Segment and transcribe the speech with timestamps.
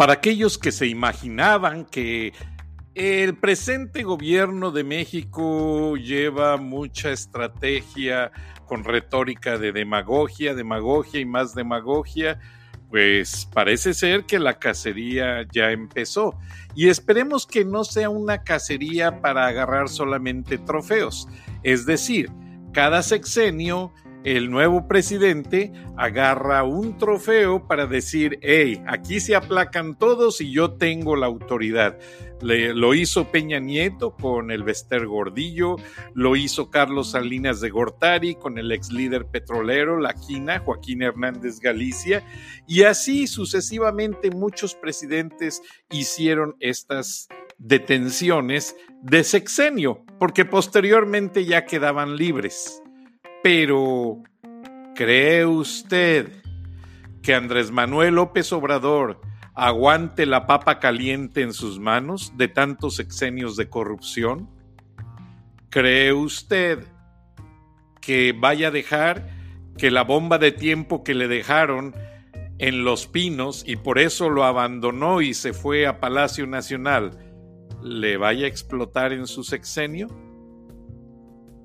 [0.00, 2.32] Para aquellos que se imaginaban que
[2.94, 8.32] el presente gobierno de México lleva mucha estrategia
[8.64, 12.40] con retórica de demagogia, demagogia y más demagogia,
[12.88, 16.34] pues parece ser que la cacería ya empezó.
[16.74, 21.28] Y esperemos que no sea una cacería para agarrar solamente trofeos.
[21.62, 22.30] Es decir,
[22.72, 23.92] cada sexenio
[24.24, 30.72] el nuevo presidente agarra un trofeo para decir, hey, aquí se aplacan todos y yo
[30.72, 31.98] tengo la autoridad.
[32.42, 35.76] lo hizo Peña Nieto con el Vester Gordillo,
[36.14, 41.58] lo hizo Carlos Salinas de Gortari con el ex líder petrolero, La Quina, Joaquín Hernández
[41.60, 42.22] Galicia,
[42.66, 47.28] y así sucesivamente muchos presidentes hicieron estas
[47.58, 52.82] detenciones de sexenio, porque posteriormente ya quedaban libres.
[53.42, 54.22] Pero,
[54.94, 56.30] ¿cree usted
[57.22, 59.20] que Andrés Manuel López Obrador
[59.54, 64.50] aguante la papa caliente en sus manos de tantos sexenios de corrupción?
[65.70, 66.86] ¿Cree usted
[68.00, 69.30] que vaya a dejar
[69.78, 71.94] que la bomba de tiempo que le dejaron
[72.58, 77.18] en Los Pinos y por eso lo abandonó y se fue a Palacio Nacional
[77.82, 80.08] le vaya a explotar en su sexenio?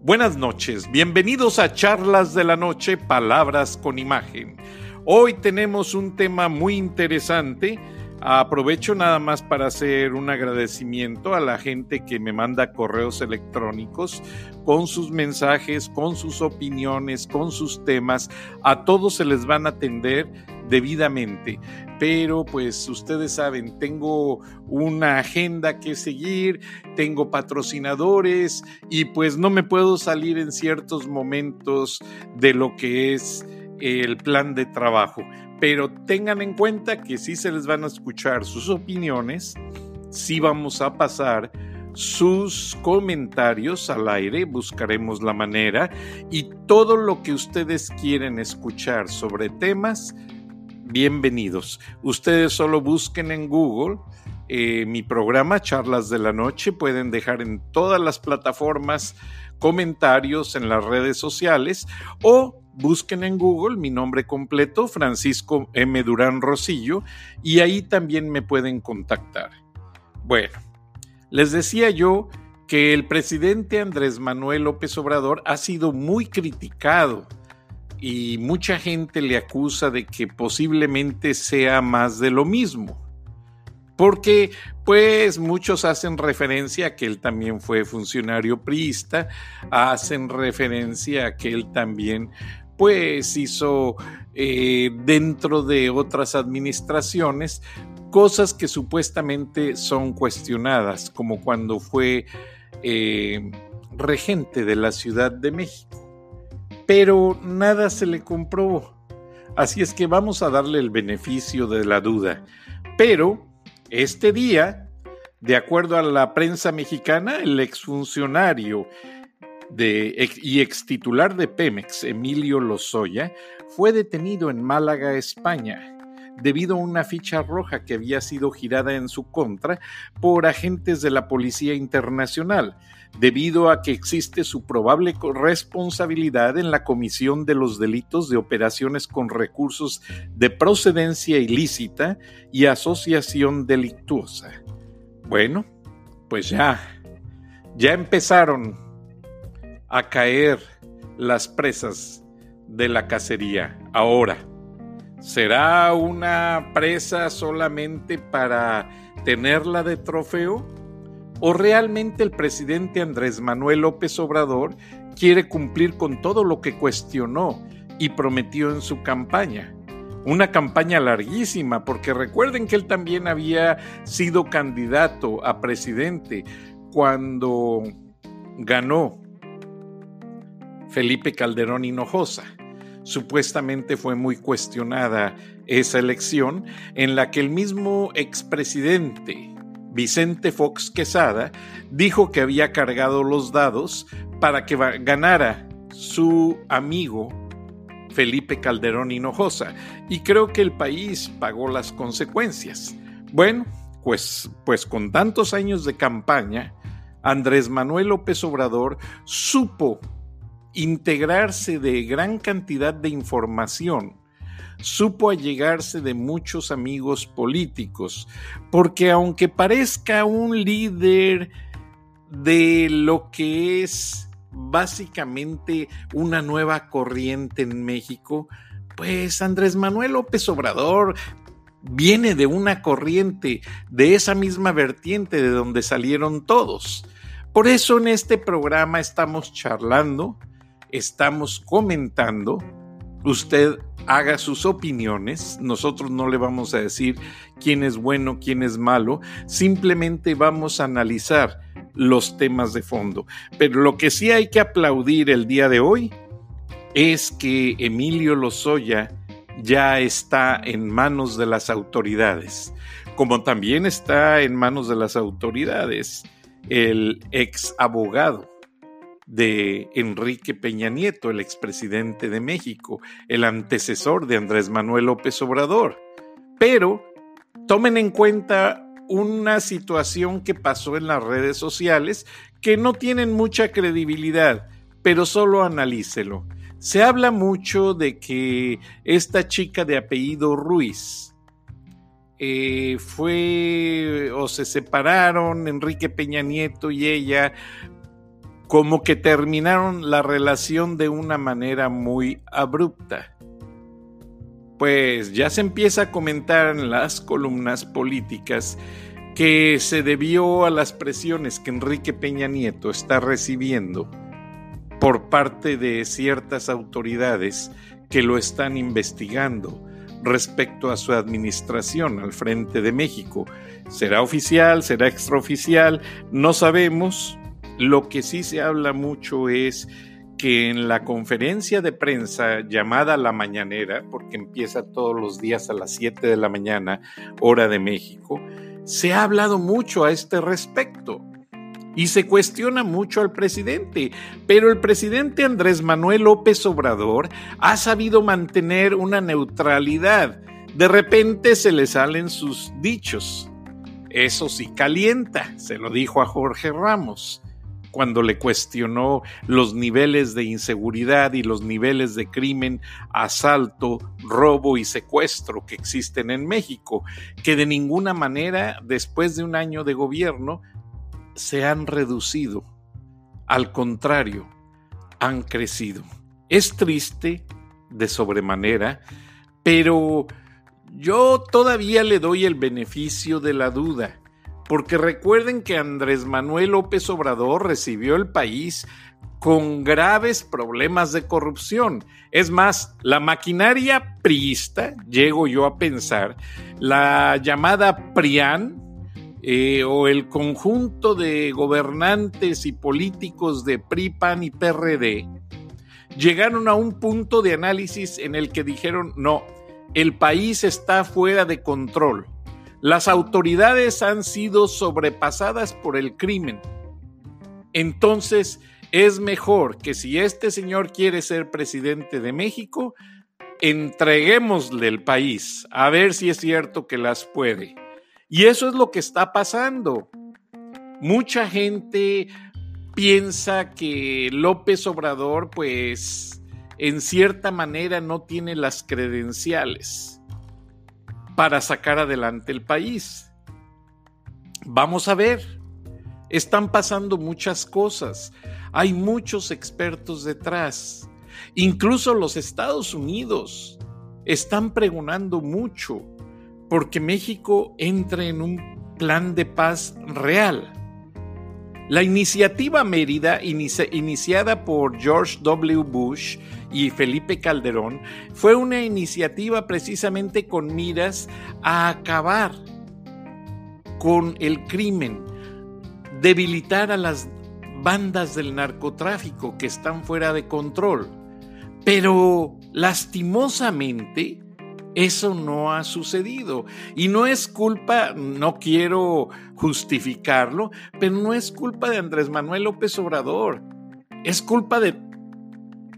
[0.05, 4.55] Buenas noches, bienvenidos a Charlas de la Noche, Palabras con Imagen.
[5.03, 7.79] Hoy tenemos un tema muy interesante.
[8.21, 14.23] Aprovecho nada más para hacer un agradecimiento a la gente que me manda correos electrónicos
[14.63, 18.29] con sus mensajes, con sus opiniones, con sus temas.
[18.63, 20.27] A todos se les van a atender
[20.69, 21.59] debidamente.
[21.99, 26.59] Pero pues ustedes saben, tengo una agenda que seguir,
[26.95, 31.99] tengo patrocinadores y pues no me puedo salir en ciertos momentos
[32.37, 33.45] de lo que es
[33.79, 35.21] el plan de trabajo.
[35.67, 39.55] Pero tengan en cuenta que sí se les van a escuchar sus opiniones,
[40.11, 41.51] sí vamos a pasar
[41.93, 45.89] sus comentarios al aire, buscaremos la manera
[46.29, 50.13] y todo lo que ustedes quieren escuchar sobre temas
[50.83, 51.79] bienvenidos.
[52.03, 53.97] Ustedes solo busquen en Google
[54.47, 59.15] eh, mi programa Charlas de la Noche, pueden dejar en todas las plataformas
[59.59, 61.87] comentarios en las redes sociales
[62.21, 66.03] o busquen en Google mi nombre completo, Francisco M.
[66.03, 67.03] Durán Rosillo,
[67.41, 69.51] y ahí también me pueden contactar.
[70.23, 70.57] Bueno,
[71.29, 72.29] les decía yo
[72.67, 77.27] que el presidente Andrés Manuel López Obrador ha sido muy criticado
[77.99, 83.04] y mucha gente le acusa de que posiblemente sea más de lo mismo.
[83.95, 84.51] Porque
[84.83, 89.29] pues muchos hacen referencia a que él también fue funcionario priista,
[89.71, 92.29] hacen referencia a que él también
[92.77, 93.95] pues hizo
[94.33, 97.61] eh, dentro de otras administraciones
[98.11, 102.25] cosas que supuestamente son cuestionadas, como cuando fue
[102.83, 103.51] eh,
[103.97, 106.05] regente de la Ciudad de México
[106.85, 108.93] pero nada se le compró.
[109.55, 112.45] Así es que vamos a darle el beneficio de la duda.
[112.97, 113.45] Pero
[114.01, 114.89] este día,
[115.39, 118.89] de acuerdo a la prensa mexicana, el exfuncionario
[119.77, 123.31] y extitular de Pemex, Emilio Lozoya,
[123.69, 125.97] fue detenido en Málaga, España,
[126.41, 129.79] debido a una ficha roja que había sido girada en su contra
[130.19, 132.77] por agentes de la Policía Internacional,
[133.19, 139.07] debido a que existe su probable responsabilidad en la comisión de los delitos de operaciones
[139.07, 140.01] con recursos
[140.35, 142.17] de procedencia ilícita
[142.51, 144.51] y asociación delictuosa.
[145.27, 145.65] Bueno,
[146.29, 146.79] pues ya,
[147.75, 148.77] ya empezaron
[149.87, 150.59] a caer
[151.17, 152.23] las presas
[152.67, 153.79] de la cacería.
[153.93, 154.37] Ahora,
[155.19, 158.89] ¿será una presa solamente para
[159.23, 160.65] tenerla de trofeo?
[161.39, 164.75] ¿O realmente el presidente Andrés Manuel López Obrador
[165.17, 167.61] quiere cumplir con todo lo que cuestionó
[167.99, 169.75] y prometió en su campaña?
[170.25, 176.43] Una campaña larguísima, porque recuerden que él también había sido candidato a presidente
[176.91, 177.83] cuando
[178.57, 179.21] ganó
[180.89, 182.43] Felipe Calderón Hinojosa.
[183.03, 185.35] Supuestamente fue muy cuestionada
[185.67, 186.65] esa elección
[186.95, 189.54] en la que el mismo expresidente
[189.95, 191.53] Vicente Fox Quesada,
[191.89, 194.05] dijo que había cargado los dados
[194.41, 197.29] para que ganara su amigo
[198.11, 199.73] Felipe Calderón Hinojosa.
[200.09, 202.93] Y creo que el país pagó las consecuencias.
[203.31, 203.65] Bueno,
[204.03, 206.73] pues, pues con tantos años de campaña,
[207.23, 210.01] Andrés Manuel López Obrador supo
[210.73, 214.17] integrarse de gran cantidad de información
[214.79, 218.27] supo allegarse de muchos amigos políticos,
[218.71, 221.51] porque aunque parezca un líder
[222.29, 228.47] de lo que es básicamente una nueva corriente en México,
[228.95, 231.15] pues Andrés Manuel López Obrador
[231.81, 237.05] viene de una corriente, de esa misma vertiente de donde salieron todos.
[237.53, 240.37] Por eso en este programa estamos charlando,
[240.89, 242.57] estamos comentando,
[243.23, 247.17] usted haga sus opiniones, nosotros no le vamos a decir
[247.59, 251.59] quién es bueno, quién es malo, simplemente vamos a analizar
[251.93, 253.25] los temas de fondo.
[253.57, 256.13] Pero lo que sí hay que aplaudir el día de hoy
[256.93, 259.11] es que Emilio Lozoya
[259.61, 262.73] ya está en manos de las autoridades,
[263.15, 266.23] como también está en manos de las autoridades
[266.69, 268.54] el ex abogado
[269.25, 275.97] de Enrique Peña Nieto, el expresidente de México, el antecesor de Andrés Manuel López Obrador.
[276.59, 277.03] Pero
[277.67, 282.25] tomen en cuenta una situación que pasó en las redes sociales
[282.61, 284.67] que no tienen mucha credibilidad,
[285.01, 286.47] pero solo analícelo.
[286.79, 291.35] Se habla mucho de que esta chica de apellido Ruiz
[292.37, 297.53] eh, fue o se separaron Enrique Peña Nieto y ella
[298.67, 303.35] como que terminaron la relación de una manera muy abrupta.
[304.77, 308.77] Pues ya se empieza a comentar en las columnas políticas
[309.35, 314.09] que se debió a las presiones que Enrique Peña Nieto está recibiendo
[314.99, 317.71] por parte de ciertas autoridades
[318.09, 319.81] que lo están investigando
[320.23, 323.45] respecto a su administración al frente de México.
[323.89, 324.83] ¿Será oficial?
[324.83, 326.01] ¿Será extraoficial?
[326.31, 327.37] No sabemos.
[327.77, 329.87] Lo que sí se habla mucho es
[330.37, 335.73] que en la conferencia de prensa llamada La Mañanera, porque empieza todos los días a
[335.73, 337.01] las 7 de la mañana,
[337.41, 338.41] hora de México,
[338.83, 341.21] se ha hablado mucho a este respecto
[341.95, 344.11] y se cuestiona mucho al presidente,
[344.47, 347.29] pero el presidente Andrés Manuel López Obrador
[347.59, 350.39] ha sabido mantener una neutralidad.
[350.75, 353.49] De repente se le salen sus dichos.
[354.09, 357.41] Eso sí calienta, se lo dijo a Jorge Ramos
[357.95, 362.81] cuando le cuestionó los niveles de inseguridad y los niveles de crimen,
[363.13, 367.05] asalto, robo y secuestro que existen en México,
[367.41, 370.61] que de ninguna manera, después de un año de gobierno,
[371.35, 372.65] se han reducido,
[373.47, 374.45] al contrario,
[375.21, 376.03] han crecido.
[376.49, 377.45] Es triste
[377.91, 378.99] de sobremanera,
[379.63, 380.27] pero
[380.91, 384.19] yo todavía le doy el beneficio de la duda,
[384.67, 388.87] porque recuerden que Andrés Manuel López Obrador recibió el país
[389.39, 392.03] con graves problemas de corrupción.
[392.31, 396.35] Es más, la maquinaria priista, llego yo a pensar,
[396.79, 398.81] la llamada PRIAN,
[399.47, 405.27] eh, o el conjunto de gobernantes y políticos de PRI, PAN y PRD
[406.17, 409.43] llegaron a un punto de análisis en el que dijeron, no,
[409.93, 412.27] el país está fuera de control.
[412.85, 416.61] Las autoridades han sido sobrepasadas por el crimen.
[417.73, 418.59] Entonces,
[418.91, 422.93] es mejor que si este señor quiere ser presidente de México,
[423.59, 427.73] entreguémosle el país, a ver si es cierto que las puede.
[428.29, 430.07] Y eso es lo que está pasando.
[431.01, 432.27] Mucha gente
[432.93, 436.39] piensa que López Obrador, pues,
[436.77, 440.21] en cierta manera no tiene las credenciales
[441.35, 443.31] para sacar adelante el país.
[444.65, 445.59] Vamos a ver,
[446.29, 448.33] están pasando muchas cosas,
[448.71, 451.09] hay muchos expertos detrás,
[451.53, 453.77] incluso los Estados Unidos
[454.25, 456.01] están pregonando mucho
[456.69, 460.71] porque México entre en un plan de paz real.
[461.89, 465.83] La iniciativa Mérida, iniciada por George W.
[465.83, 466.39] Bush
[466.75, 468.01] y Felipe Calderón,
[468.33, 471.29] fue una iniciativa precisamente con miras
[471.63, 472.51] a acabar
[473.97, 475.23] con el crimen,
[476.19, 477.29] debilitar a las
[477.81, 481.07] bandas del narcotráfico que están fuera de control.
[481.85, 484.43] Pero lastimosamente,
[484.95, 486.65] eso no ha sucedido.
[486.93, 492.99] Y no es culpa, no quiero justificarlo, pero no es culpa de Andrés Manuel López
[492.99, 493.61] Obrador.
[494.25, 494.91] Es culpa de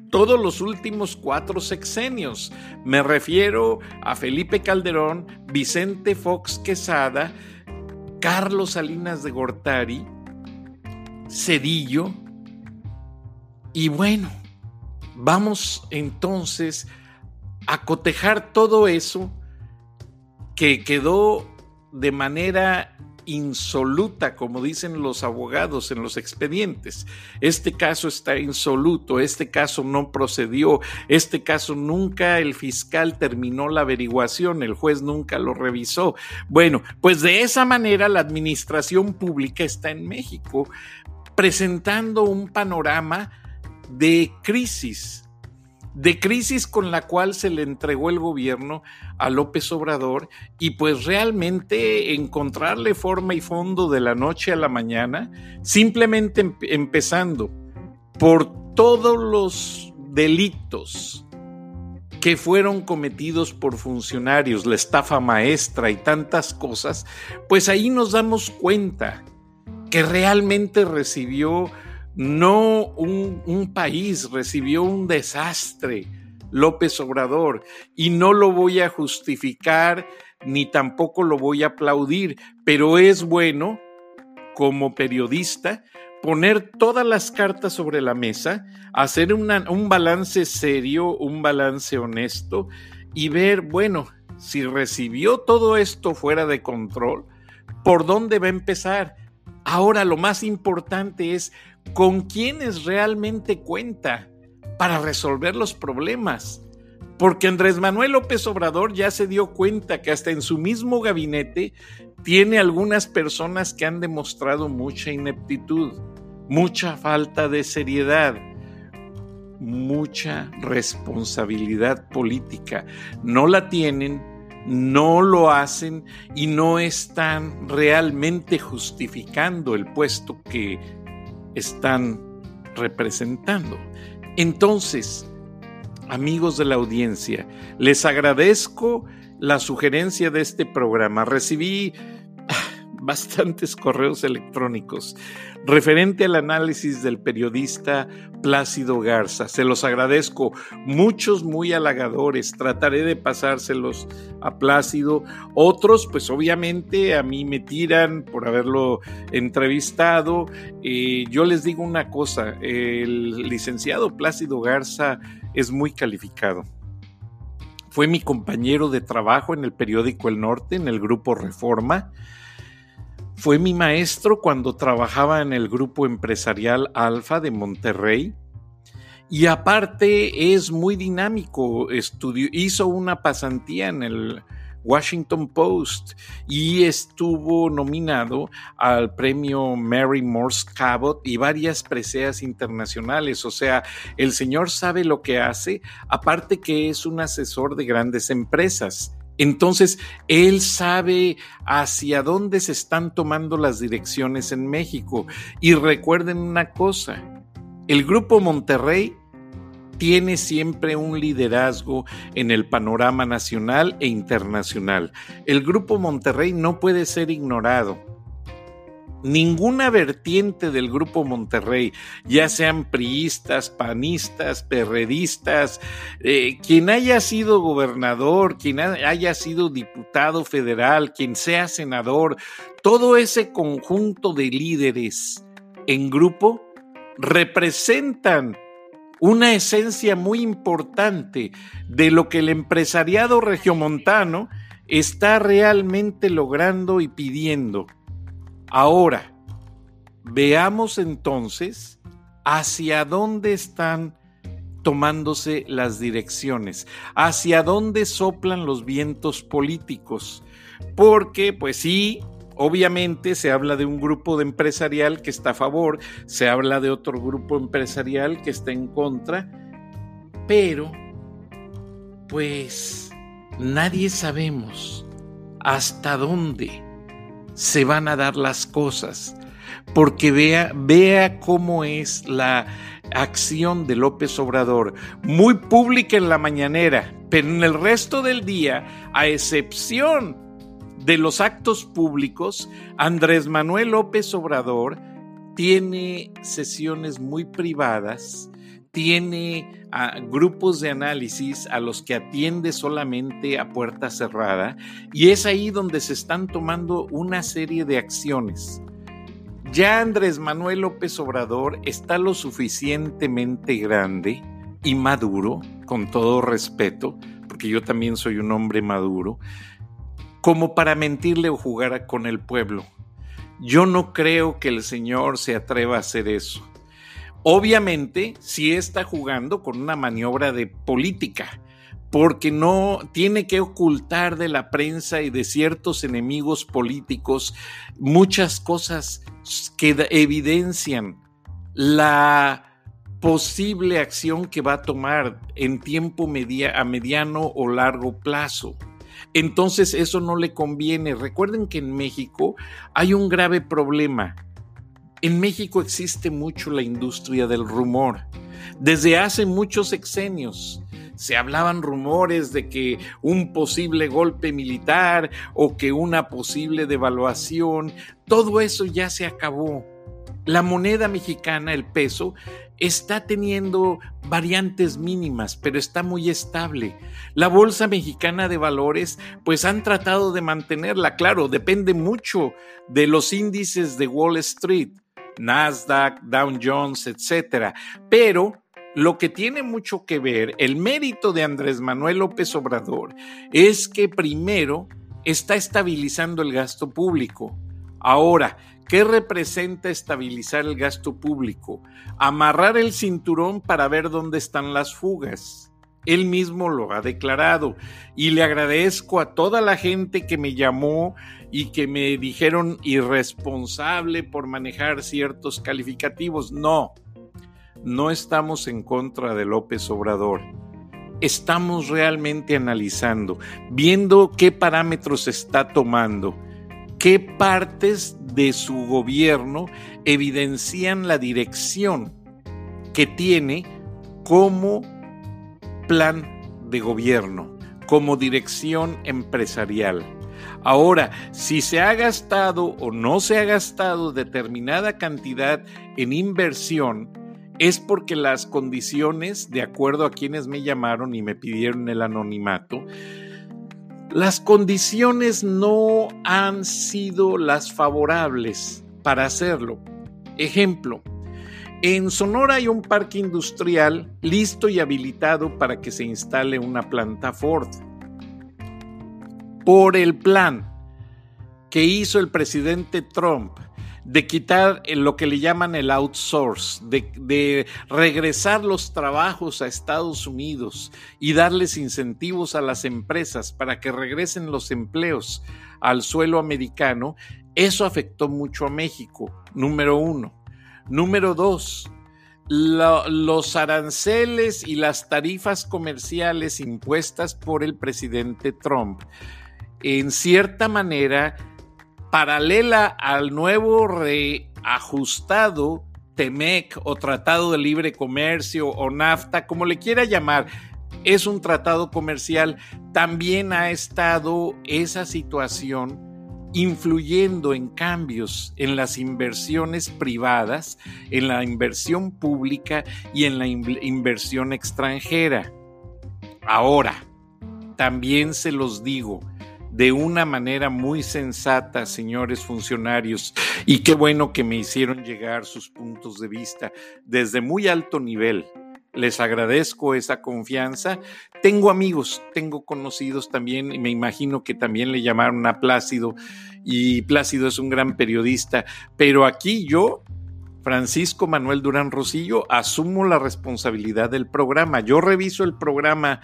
[0.10, 2.52] todos los últimos cuatro sexenios.
[2.86, 7.34] Me refiero a Felipe Calderón, Vicente Fox Quesada,
[8.20, 10.06] Carlos Salinas de Gortari,
[11.30, 12.14] Cedillo.
[13.74, 14.30] Y bueno,
[15.16, 16.88] vamos entonces
[17.68, 19.32] a cotejar todo eso
[20.56, 21.46] que quedó
[21.92, 22.98] de manera
[23.28, 27.06] insoluta, como dicen los abogados en los expedientes.
[27.42, 33.82] Este caso está insoluto, este caso no procedió, este caso nunca el fiscal terminó la
[33.82, 36.16] averiguación, el juez nunca lo revisó.
[36.50, 40.68] Bueno, pues de esa manera la administración pública está en México
[41.36, 43.32] presentando un panorama
[43.90, 45.27] de crisis
[45.98, 48.84] de crisis con la cual se le entregó el gobierno
[49.18, 54.70] a López Obrador y pues realmente encontrarle forma y fondo de la noche a la
[54.70, 55.32] mañana,
[55.64, 57.50] simplemente empezando
[58.20, 61.26] por todos los delitos
[62.22, 67.08] que fueron cometidos por funcionarios, la estafa maestra y tantas cosas,
[67.50, 69.24] pues ahí nos damos cuenta
[69.90, 71.72] que realmente recibió
[72.18, 76.08] no un, país recibió un desastre,
[76.50, 77.64] López Obrador,
[77.96, 80.08] y no lo voy a justificar
[80.46, 83.80] ni tampoco lo voy a aplaudir, pero es bueno
[84.56, 85.84] como periodista
[86.24, 92.68] poner todas las cartas sobre la mesa, hacer un balance serio, un balance honesto
[93.14, 94.08] y ver, bueno,
[94.38, 97.26] si recibió todo esto fuera de control,
[97.84, 99.16] ¿por dónde va a empezar?
[99.70, 101.52] Ahora lo más importante es
[101.92, 104.30] con quiénes realmente cuenta
[104.80, 106.64] para resolver los problemas.
[107.20, 111.74] Porque Andrés Manuel López Obrador ya se dio cuenta que hasta en su mismo gabinete
[112.24, 115.92] tiene algunas personas que han demostrado mucha ineptitud,
[116.48, 118.36] mucha falta de seriedad,
[119.60, 122.86] mucha responsabilidad política.
[123.22, 124.22] No la tienen,
[124.68, 126.04] no lo hacen
[126.36, 130.80] y no están realmente justificando el puesto que
[131.56, 132.20] están
[132.76, 133.78] representando.
[134.36, 135.32] Entonces,
[136.10, 137.48] amigos de la audiencia,
[137.80, 139.06] les agradezco
[139.40, 141.26] la sugerencia de este programa.
[141.26, 141.94] Recibí
[143.02, 145.16] bastantes correos electrónicos
[145.68, 148.08] referente al análisis del periodista
[148.42, 149.48] Plácido Garza.
[149.48, 150.54] Se los agradezco,
[150.86, 152.54] muchos muy halagadores.
[152.54, 154.08] Trataré de pasárselos
[154.42, 155.24] a Plácido.
[155.56, 159.02] Otros, pues obviamente a mí me tiran por haberlo
[159.32, 160.46] entrevistado.
[160.84, 165.20] Eh, yo les digo una cosa, el licenciado Plácido Garza
[165.54, 166.64] es muy calificado.
[167.90, 172.12] Fue mi compañero de trabajo en el periódico El Norte, en el grupo Reforma.
[173.38, 178.34] Fue mi maestro cuando trabajaba en el grupo empresarial Alfa de Monterrey.
[179.30, 181.88] Y aparte es muy dinámico,
[182.52, 184.44] hizo una pasantía en el
[184.84, 186.14] Washington Post
[186.48, 193.46] y estuvo nominado al premio Mary Morse Cabot y varias preseas internacionales.
[193.46, 193.84] O sea,
[194.16, 199.17] el señor sabe lo que hace, aparte que es un asesor de grandes empresas.
[199.38, 205.28] Entonces, él sabe hacia dónde se están tomando las direcciones en México.
[205.62, 207.24] Y recuerden una cosa,
[207.88, 209.16] el Grupo Monterrey
[209.98, 215.12] tiene siempre un liderazgo en el panorama nacional e internacional.
[215.46, 218.17] El Grupo Monterrey no puede ser ignorado
[219.24, 221.94] ninguna vertiente del grupo Monterrey,
[222.26, 225.80] ya sean priistas, panistas, perredistas,
[226.20, 232.38] eh, quien haya sido gobernador, quien haya sido diputado federal, quien sea senador,
[232.84, 235.46] todo ese conjunto de líderes
[235.88, 236.62] en grupo
[237.18, 238.58] representan
[239.20, 241.52] una esencia muy importante
[241.88, 244.50] de lo que el empresariado regiomontano
[244.88, 247.88] está realmente logrando y pidiendo
[248.70, 249.34] Ahora,
[250.24, 252.00] veamos entonces
[252.44, 254.18] hacia dónde están
[254.84, 260.44] tomándose las direcciones, hacia dónde soplan los vientos políticos,
[260.96, 262.22] porque pues sí,
[262.56, 266.90] obviamente se habla de un grupo de empresarial que está a favor, se habla de
[266.90, 269.52] otro grupo empresarial que está en contra,
[270.48, 270.92] pero
[272.30, 273.12] pues
[273.60, 275.06] nadie sabemos
[275.60, 276.87] hasta dónde
[277.58, 279.36] se van a dar las cosas,
[279.96, 282.68] porque vea, vea cómo es la
[283.16, 289.10] acción de López Obrador, muy pública en la mañanera, pero en el resto del día,
[289.14, 290.38] a excepción
[291.04, 295.00] de los actos públicos, Andrés Manuel López Obrador
[295.56, 298.52] tiene sesiones muy privadas
[298.92, 299.88] tiene
[300.30, 304.78] grupos de análisis a los que atiende solamente a puerta cerrada
[305.14, 308.82] y es ahí donde se están tomando una serie de acciones.
[309.72, 314.42] Ya Andrés Manuel López Obrador está lo suficientemente grande
[314.84, 317.18] y maduro, con todo respeto,
[317.50, 319.40] porque yo también soy un hombre maduro,
[320.42, 322.86] como para mentirle o jugar con el pueblo.
[323.60, 326.66] Yo no creo que el Señor se atreva a hacer eso.
[327.50, 331.62] Obviamente, sí está jugando con una maniobra de política,
[332.12, 337.56] porque no tiene que ocultar de la prensa y de ciertos enemigos políticos
[337.98, 339.24] muchas cosas
[339.78, 341.22] que evidencian
[341.74, 342.66] la
[343.22, 348.76] posible acción que va a tomar en tiempo a mediano o largo plazo.
[349.34, 351.16] Entonces eso no le conviene.
[351.16, 352.58] Recuerden que en México
[352.94, 354.36] hay un grave problema.
[355.22, 358.20] En México existe mucho la industria del rumor.
[358.80, 360.84] Desde hace muchos exenios
[361.16, 367.92] se hablaban rumores de que un posible golpe militar o que una posible devaluación,
[368.28, 369.84] todo eso ya se acabó.
[370.46, 372.36] La moneda mexicana, el peso,
[372.78, 373.98] está teniendo
[374.30, 376.96] variantes mínimas, pero está muy estable.
[377.34, 382.54] La Bolsa Mexicana de Valores, pues han tratado de mantenerla, claro, depende mucho
[382.88, 384.90] de los índices de Wall Street,
[385.40, 387.74] Nasdaq, Dow Jones, etcétera,
[388.10, 388.54] pero
[388.96, 393.14] lo que tiene mucho que ver, el mérito de Andrés Manuel López Obrador,
[393.54, 394.88] es que primero
[395.24, 397.56] está estabilizando el gasto público.
[398.00, 401.84] Ahora, ¿qué representa estabilizar el gasto público?
[402.18, 405.72] Amarrar el cinturón para ver dónde están las fugas.
[406.08, 407.76] Él mismo lo ha declarado
[408.16, 411.16] y le agradezco a toda la gente que me llamó
[411.52, 416.54] y que me dijeron irresponsable por manejar ciertos calificativos.
[416.54, 416.94] No,
[417.84, 420.42] no estamos en contra de López Obrador.
[421.20, 423.38] Estamos realmente analizando,
[423.70, 426.38] viendo qué parámetros está tomando,
[427.00, 429.66] qué partes de su gobierno
[430.06, 432.14] evidencian la dirección
[432.94, 433.66] que tiene
[434.24, 434.97] como
[435.88, 436.26] plan
[436.70, 440.04] de gobierno, como dirección empresarial.
[440.64, 445.64] Ahora, si se ha gastado o no se ha gastado determinada cantidad
[445.96, 447.10] en inversión,
[447.60, 452.86] es porque las condiciones, de acuerdo a quienes me llamaron y me pidieron el anonimato,
[454.12, 459.80] las condiciones no han sido las favorables para hacerlo.
[460.38, 461.02] Ejemplo,
[461.82, 467.34] en Sonora hay un parque industrial listo y habilitado para que se instale una planta
[467.34, 467.70] Ford.
[469.64, 470.72] Por el plan
[471.70, 473.60] que hizo el presidente Trump
[474.08, 480.94] de quitar lo que le llaman el outsource, de, regresar los trabajos a Estados Unidos
[481.20, 485.44] y darles incentivos a las empresas para que regresen los empleos
[485.82, 487.18] al suelo americano,
[487.54, 490.34] eso afectó mucho a México, número uno.
[490.90, 491.92] Número dos,
[492.50, 499.02] los aranceles y las tarifas comerciales impuestas por el presidente Trump,
[499.82, 501.36] en cierta manera,
[502.12, 505.84] paralela al nuevo reajustado
[506.16, 510.48] TEMEC o Tratado de Libre Comercio o NAFTA, como le quiera llamar,
[511.04, 512.58] es un tratado comercial,
[512.94, 516.07] también ha estado esa situación
[516.54, 520.78] influyendo en cambios en las inversiones privadas,
[521.12, 522.84] en la inversión pública
[523.14, 525.52] y en la inversión extranjera.
[526.42, 527.04] Ahora,
[527.76, 529.20] también se los digo,
[529.72, 533.34] de una manera muy sensata, señores funcionarios,
[533.66, 536.72] y qué bueno que me hicieron llegar sus puntos de vista
[537.06, 538.46] desde muy alto nivel.
[538.98, 541.00] Les agradezco esa confianza.
[541.42, 546.16] Tengo amigos, tengo conocidos también, y me imagino que también le llamaron a Plácido,
[546.66, 548.66] y Plácido es un gran periodista,
[548.98, 550.04] pero aquí yo
[550.68, 554.82] Francisco Manuel Durán Rosillo, asumo la responsabilidad del programa.
[554.82, 556.20] Yo reviso el programa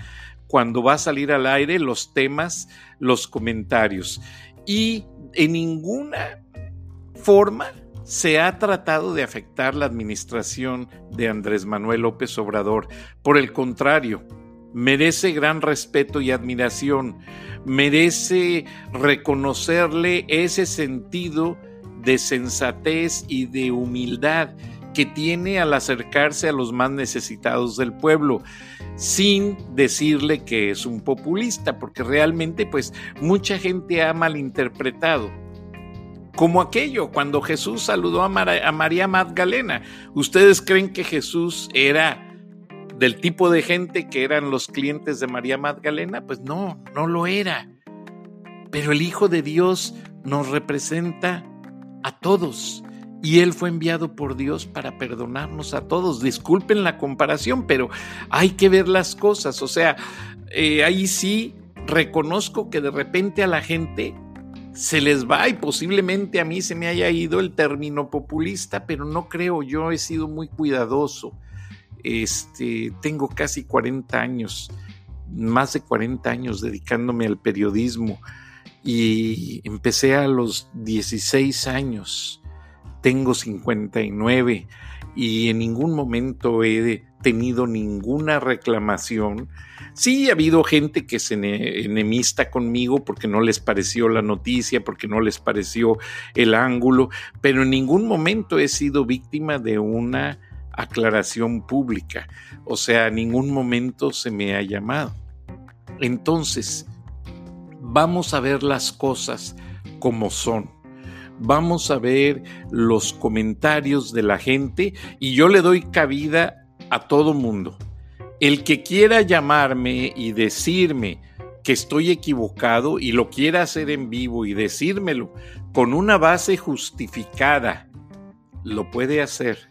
[0.48, 2.68] cuando va a salir al aire los temas,
[3.00, 4.20] los comentarios.
[4.66, 6.44] Y en ninguna
[7.16, 7.72] forma
[8.04, 12.88] se ha tratado de afectar la administración de Andrés Manuel López Obrador.
[13.22, 14.24] Por el contrario,
[14.74, 17.20] merece gran respeto y admiración,
[17.66, 21.58] merece reconocerle ese sentido
[22.04, 24.50] de sensatez y de humildad
[24.94, 28.44] que tiene al acercarse a los más necesitados del pueblo
[28.96, 35.32] sin decirle que es un populista, porque realmente pues mucha gente ha malinterpretado.
[36.36, 39.84] Como aquello, cuando Jesús saludó a, María Magdalena.
[40.16, 42.36] ¿Ustedes creen que Jesús era
[42.98, 46.26] del tipo de gente que eran los clientes de María Magdalena?
[46.26, 47.70] Pues no, no lo era.
[48.72, 49.94] Pero el Hijo de Dios
[50.24, 51.46] nos representa
[52.04, 52.84] a todos
[53.22, 56.22] y Él fue enviado por Dios para perdonarnos a todos.
[56.22, 57.90] Disculpen la comparación, pero
[58.30, 59.62] hay que ver las cosas.
[59.62, 59.96] O sea,
[60.50, 61.56] eh, ahí sí
[61.88, 64.14] reconozco que de repente a la gente
[64.74, 69.06] se les va y posiblemente a mí se me haya ido el término populista, pero
[69.06, 71.34] no creo, yo he sido muy cuidadoso.
[72.04, 74.72] Este, tengo casi 40 años,
[75.32, 78.20] más de 40 años dedicándome al periodismo
[78.84, 82.42] y empecé a los 16 años,
[83.02, 84.68] tengo 59
[85.16, 89.50] y en ningún momento he tenido ninguna reclamación.
[89.94, 95.08] Sí, ha habido gente que se enemista conmigo porque no les pareció la noticia, porque
[95.08, 95.98] no les pareció
[96.34, 97.10] el ángulo,
[97.42, 100.40] pero en ningún momento he sido víctima de una
[100.72, 102.28] aclaración pública.
[102.66, 105.14] O sea, en ningún momento se me ha llamado.
[106.00, 106.88] Entonces,
[107.80, 109.56] vamos a ver las cosas
[110.00, 110.70] como son
[111.40, 117.34] vamos a ver los comentarios de la gente y yo le doy cabida a todo
[117.34, 117.78] mundo.
[118.44, 121.22] El que quiera llamarme y decirme
[121.64, 125.34] que estoy equivocado y lo quiera hacer en vivo y decírmelo
[125.72, 127.88] con una base justificada,
[128.66, 129.70] lo puede hacer.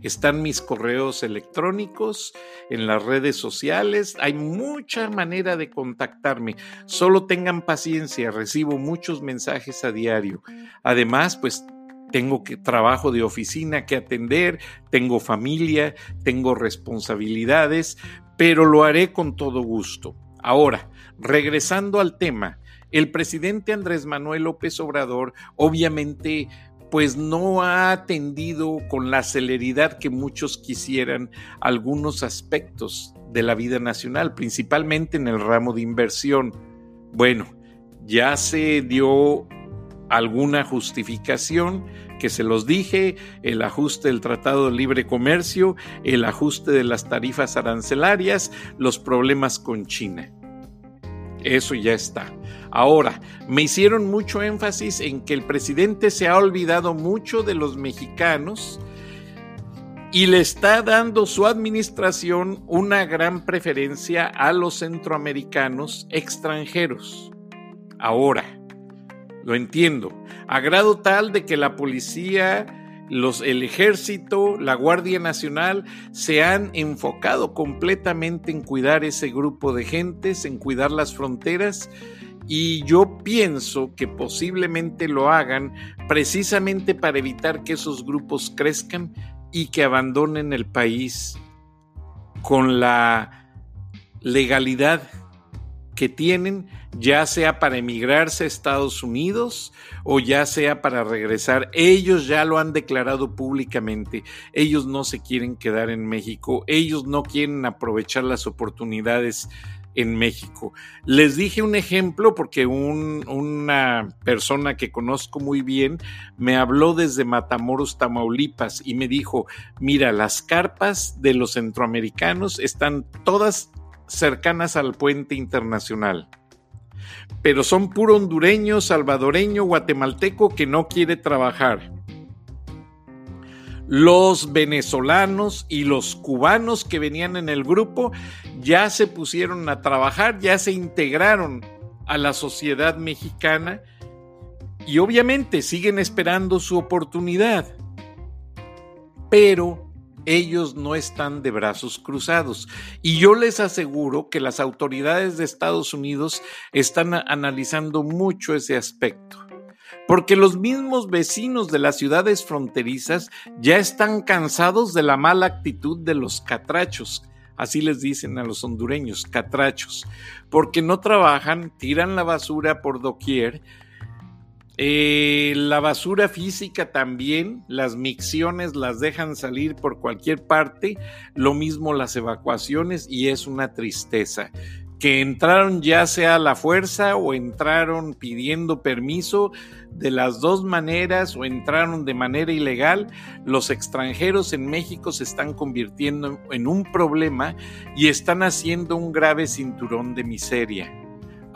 [0.00, 2.32] Están mis correos electrónicos
[2.70, 4.16] en las redes sociales.
[4.20, 6.56] Hay mucha manera de contactarme.
[6.86, 8.30] Solo tengan paciencia.
[8.30, 10.42] Recibo muchos mensajes a diario.
[10.82, 11.62] Además, pues
[12.10, 14.58] tengo que, trabajo de oficina que atender,
[14.90, 15.94] tengo familia,
[16.24, 17.98] tengo responsabilidades,
[18.36, 20.16] pero lo haré con todo gusto.
[20.42, 22.58] Ahora, regresando al tema,
[22.90, 26.48] el presidente Andrés Manuel López Obrador obviamente
[26.90, 33.78] pues no ha atendido con la celeridad que muchos quisieran algunos aspectos de la vida
[33.78, 36.52] nacional, principalmente en el ramo de inversión.
[37.12, 37.46] Bueno,
[38.06, 39.46] ya se dio
[40.08, 41.84] alguna justificación
[42.18, 47.08] que se los dije, el ajuste del Tratado de Libre Comercio, el ajuste de las
[47.08, 50.32] tarifas arancelarias, los problemas con China.
[51.44, 52.32] Eso ya está.
[52.70, 57.76] Ahora, me hicieron mucho énfasis en que el presidente se ha olvidado mucho de los
[57.76, 58.80] mexicanos
[60.12, 67.30] y le está dando su administración una gran preferencia a los centroamericanos extranjeros.
[67.98, 68.57] Ahora,
[69.48, 70.12] lo entiendo,
[70.46, 72.66] a grado tal de que la policía
[73.08, 79.86] los, el ejército, la Guardia Nacional se han enfocado completamente en cuidar ese grupo de
[79.86, 81.88] gentes, en cuidar las fronteras
[82.46, 85.72] y yo pienso que posiblemente lo hagan
[86.08, 89.14] precisamente para evitar que esos grupos crezcan
[89.50, 91.38] y que abandonen el país
[92.42, 93.48] con la
[94.20, 95.00] legalidad
[95.98, 99.72] que tienen, ya sea para emigrarse a Estados Unidos
[100.04, 101.70] o ya sea para regresar.
[101.72, 104.22] Ellos ya lo han declarado públicamente.
[104.52, 106.62] Ellos no se quieren quedar en México.
[106.68, 109.48] Ellos no quieren aprovechar las oportunidades
[109.96, 110.72] en México.
[111.04, 115.98] Les dije un ejemplo porque una persona que conozco muy bien
[116.36, 119.46] me habló desde Matamoros, Tamaulipas, y me dijo,
[119.80, 123.72] mira, las carpas de los centroamericanos están todas
[124.08, 126.28] cercanas al puente internacional.
[127.42, 131.92] Pero son puro hondureño, salvadoreño, guatemalteco que no quiere trabajar.
[133.86, 138.12] Los venezolanos y los cubanos que venían en el grupo
[138.60, 141.64] ya se pusieron a trabajar, ya se integraron
[142.06, 143.80] a la sociedad mexicana
[144.86, 147.66] y obviamente siguen esperando su oportunidad.
[149.30, 149.87] Pero
[150.28, 152.68] ellos no están de brazos cruzados.
[153.00, 159.38] Y yo les aseguro que las autoridades de Estados Unidos están analizando mucho ese aspecto.
[160.06, 165.98] Porque los mismos vecinos de las ciudades fronterizas ya están cansados de la mala actitud
[165.98, 167.22] de los catrachos,
[167.56, 170.06] así les dicen a los hondureños, catrachos,
[170.50, 173.62] porque no trabajan, tiran la basura por doquier,
[174.80, 180.96] eh, la basura física también, las micciones las dejan salir por cualquier parte,
[181.34, 184.52] lo mismo las evacuaciones y es una tristeza.
[185.00, 189.50] Que entraron ya sea a la fuerza o entraron pidiendo permiso,
[189.90, 193.08] de las dos maneras o entraron de manera ilegal,
[193.44, 197.56] los extranjeros en México se están convirtiendo en un problema
[197.96, 200.97] y están haciendo un grave cinturón de miseria.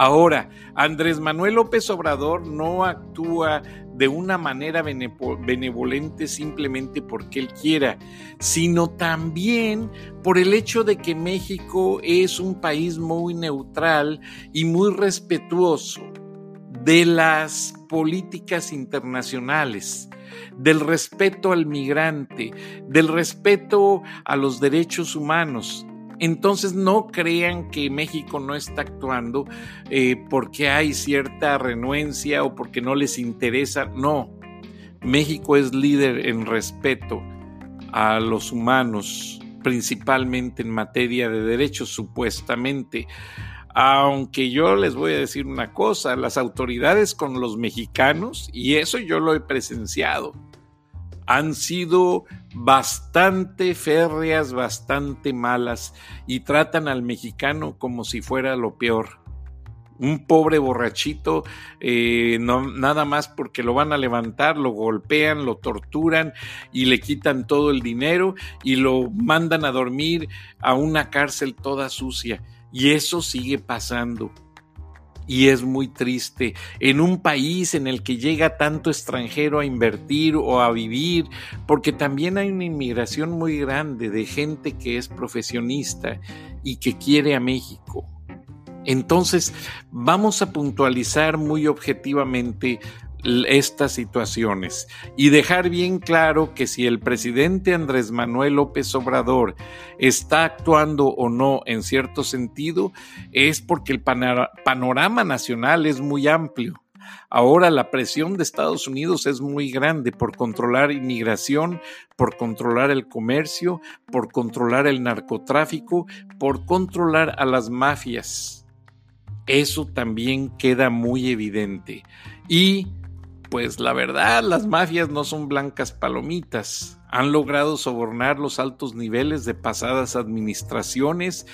[0.02, 3.62] Ahora, Andrés Manuel López Obrador no actúa
[3.94, 8.00] de una manera benevolente simplemente porque él quiera,
[8.40, 9.92] sino también
[10.24, 14.18] por el hecho de que México es un país muy neutral
[14.52, 16.02] y muy respetuoso
[16.82, 20.10] de las políticas internacionales,
[20.56, 22.50] del respeto al migrante,
[22.88, 25.86] del respeto a los derechos humanos.
[26.22, 29.44] Entonces no crean que México no está actuando
[29.90, 33.86] eh, porque hay cierta renuencia o porque no les interesa.
[33.86, 34.30] No,
[35.00, 37.20] México es líder en respeto
[37.90, 43.08] a los humanos, principalmente en materia de derechos, supuestamente.
[43.74, 48.98] Aunque yo les voy a decir una cosa, las autoridades con los mexicanos, y eso
[48.98, 50.34] yo lo he presenciado,
[51.32, 55.94] han sido bastante férreas, bastante malas,
[56.26, 59.22] y tratan al mexicano como si fuera lo peor
[59.98, 61.44] un pobre borrachito,
[61.78, 66.32] eh, nada más porque lo van a levantar, lo golpean, lo torturan
[66.72, 71.88] y le quitan todo el dinero y lo mandan a dormir a una cárcel toda
[71.88, 72.42] sucia.
[72.72, 74.32] Y eso sigue pasando.
[75.26, 80.36] Y es muy triste en un país en el que llega tanto extranjero a invertir
[80.36, 81.26] o a vivir,
[81.66, 86.20] porque también hay una inmigración muy grande de gente que es profesionista
[86.62, 88.08] y que quiere a México.
[88.84, 89.54] Entonces,
[89.92, 92.80] vamos a puntualizar muy objetivamente
[93.24, 99.54] estas situaciones y dejar bien claro que si el presidente Andrés Manuel López Obrador
[99.98, 102.92] está actuando o no en cierto sentido,
[103.32, 106.82] es porque el panorama nacional es muy amplio.
[107.30, 111.80] Ahora la presión de Estados Unidos es muy grande por controlar inmigración,
[112.16, 113.80] por controlar el comercio,
[114.10, 116.06] por controlar el narcotráfico,
[116.38, 118.62] por controlar a las mafias
[119.46, 122.02] eso también queda muy evidente.
[122.48, 122.86] Y
[123.52, 126.98] pues la verdad, las mafias no son blancas palomitas.
[127.10, 131.46] Han logrado sobornar los altos niveles de pasadas administraciones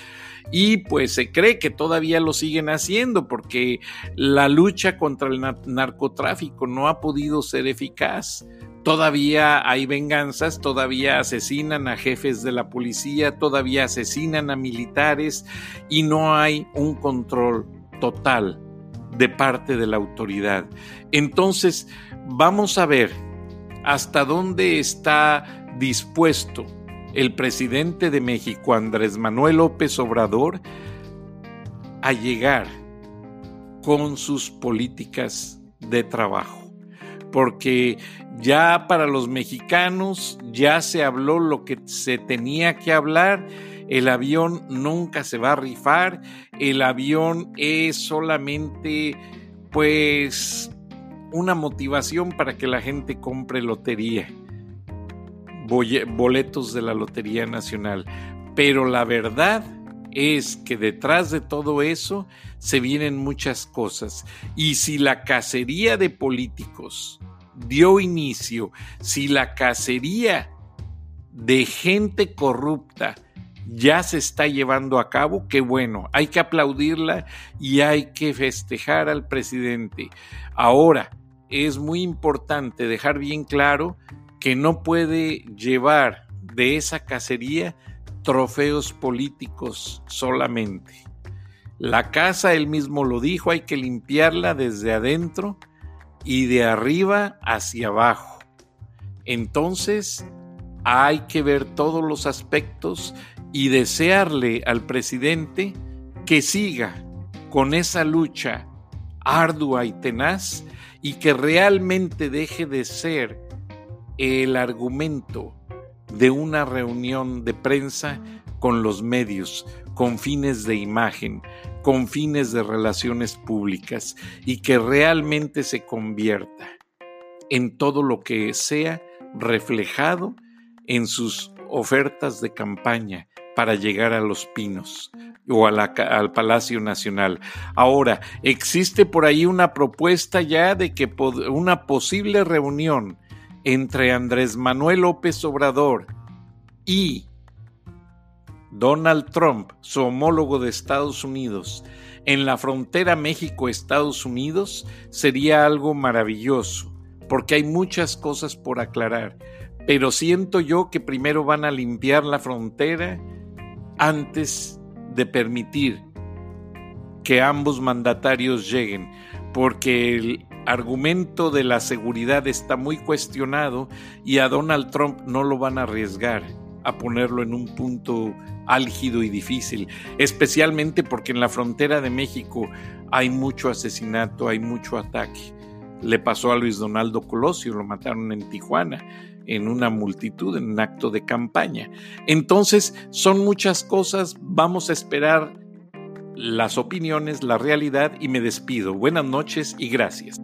[0.49, 3.81] y pues se cree que todavía lo siguen haciendo porque
[4.15, 8.47] la lucha contra el narcotráfico no ha podido ser eficaz.
[8.85, 15.45] Todavía hay venganzas, todavía asesinan a jefes de la policía, todavía asesinan a militares
[15.89, 17.67] y no hay un control
[17.99, 18.68] total
[19.17, 20.65] de parte de la autoridad.
[21.11, 21.87] Entonces,
[22.27, 23.11] vamos a ver
[23.83, 26.65] hasta dónde está dispuesto
[27.13, 30.61] el presidente de México, Andrés Manuel López Obrador,
[32.01, 32.67] a llegar
[33.83, 36.71] con sus políticas de trabajo.
[37.31, 37.97] Porque
[38.39, 43.47] ya para los mexicanos ya se habló lo que se tenía que hablar
[43.89, 46.21] el avión nunca se va a rifar,
[46.59, 49.17] el avión es solamente
[49.71, 50.71] pues
[51.31, 54.27] una motivación para que la gente compre lotería,
[55.67, 58.05] boletos de la Lotería Nacional.
[58.55, 59.63] Pero la verdad
[60.11, 64.25] es que detrás de todo eso se vienen muchas cosas.
[64.55, 67.19] Y si la cacería de políticos
[67.67, 70.49] dio inicio, si la cacería
[71.31, 73.15] de gente corrupta
[73.71, 77.25] ya se está llevando a cabo, qué bueno, hay que aplaudirla
[77.59, 80.09] y hay que festejar al presidente.
[80.55, 81.11] Ahora,
[81.49, 83.97] es muy importante dejar bien claro
[84.39, 87.75] que no puede llevar de esa cacería
[88.23, 91.05] trofeos políticos solamente.
[91.77, 95.57] La casa, él mismo lo dijo, hay que limpiarla desde adentro
[96.25, 98.39] y de arriba hacia abajo.
[99.25, 100.25] Entonces,
[100.83, 103.13] hay que ver todos los aspectos
[103.51, 105.73] y desearle al presidente
[106.25, 107.03] que siga
[107.49, 108.67] con esa lucha
[109.21, 110.63] ardua y tenaz
[111.01, 113.39] y que realmente deje de ser
[114.17, 115.55] el argumento
[116.13, 118.21] de una reunión de prensa
[118.59, 121.41] con los medios, con fines de imagen,
[121.81, 126.67] con fines de relaciones públicas y que realmente se convierta
[127.49, 129.01] en todo lo que sea
[129.35, 130.35] reflejado
[130.87, 135.11] en sus ofertas de campaña para llegar a Los Pinos
[135.47, 137.39] o al Palacio Nacional.
[137.75, 141.11] Ahora, existe por ahí una propuesta ya de que
[141.49, 143.17] una posible reunión
[143.63, 146.07] entre Andrés Manuel López Obrador
[146.85, 147.25] y
[148.71, 151.83] Donald Trump, su homólogo de Estados Unidos,
[152.25, 156.93] en la frontera México-Estados Unidos sería algo maravilloso,
[157.27, 159.37] porque hay muchas cosas por aclarar
[159.89, 163.19] pero siento yo que primero van a limpiar la frontera
[163.99, 164.79] antes
[165.13, 166.01] de permitir
[167.23, 169.11] que ambos mandatarios lleguen,
[169.53, 173.87] porque el argumento de la seguridad está muy cuestionado
[174.25, 176.43] y a Donald Trump no lo van a arriesgar
[176.83, 178.33] a ponerlo en un punto
[178.65, 182.69] álgido y difícil, especialmente porque en la frontera de México
[183.11, 185.53] hay mucho asesinato, hay mucho ataque.
[186.01, 189.03] Le pasó a Luis Donaldo Colosio, lo mataron en Tijuana
[189.49, 191.89] en una multitud, en un acto de campaña.
[192.27, 195.59] Entonces, son muchas cosas, vamos a esperar
[196.35, 198.93] las opiniones, la realidad y me despido.
[198.93, 200.39] Buenas noches y gracias.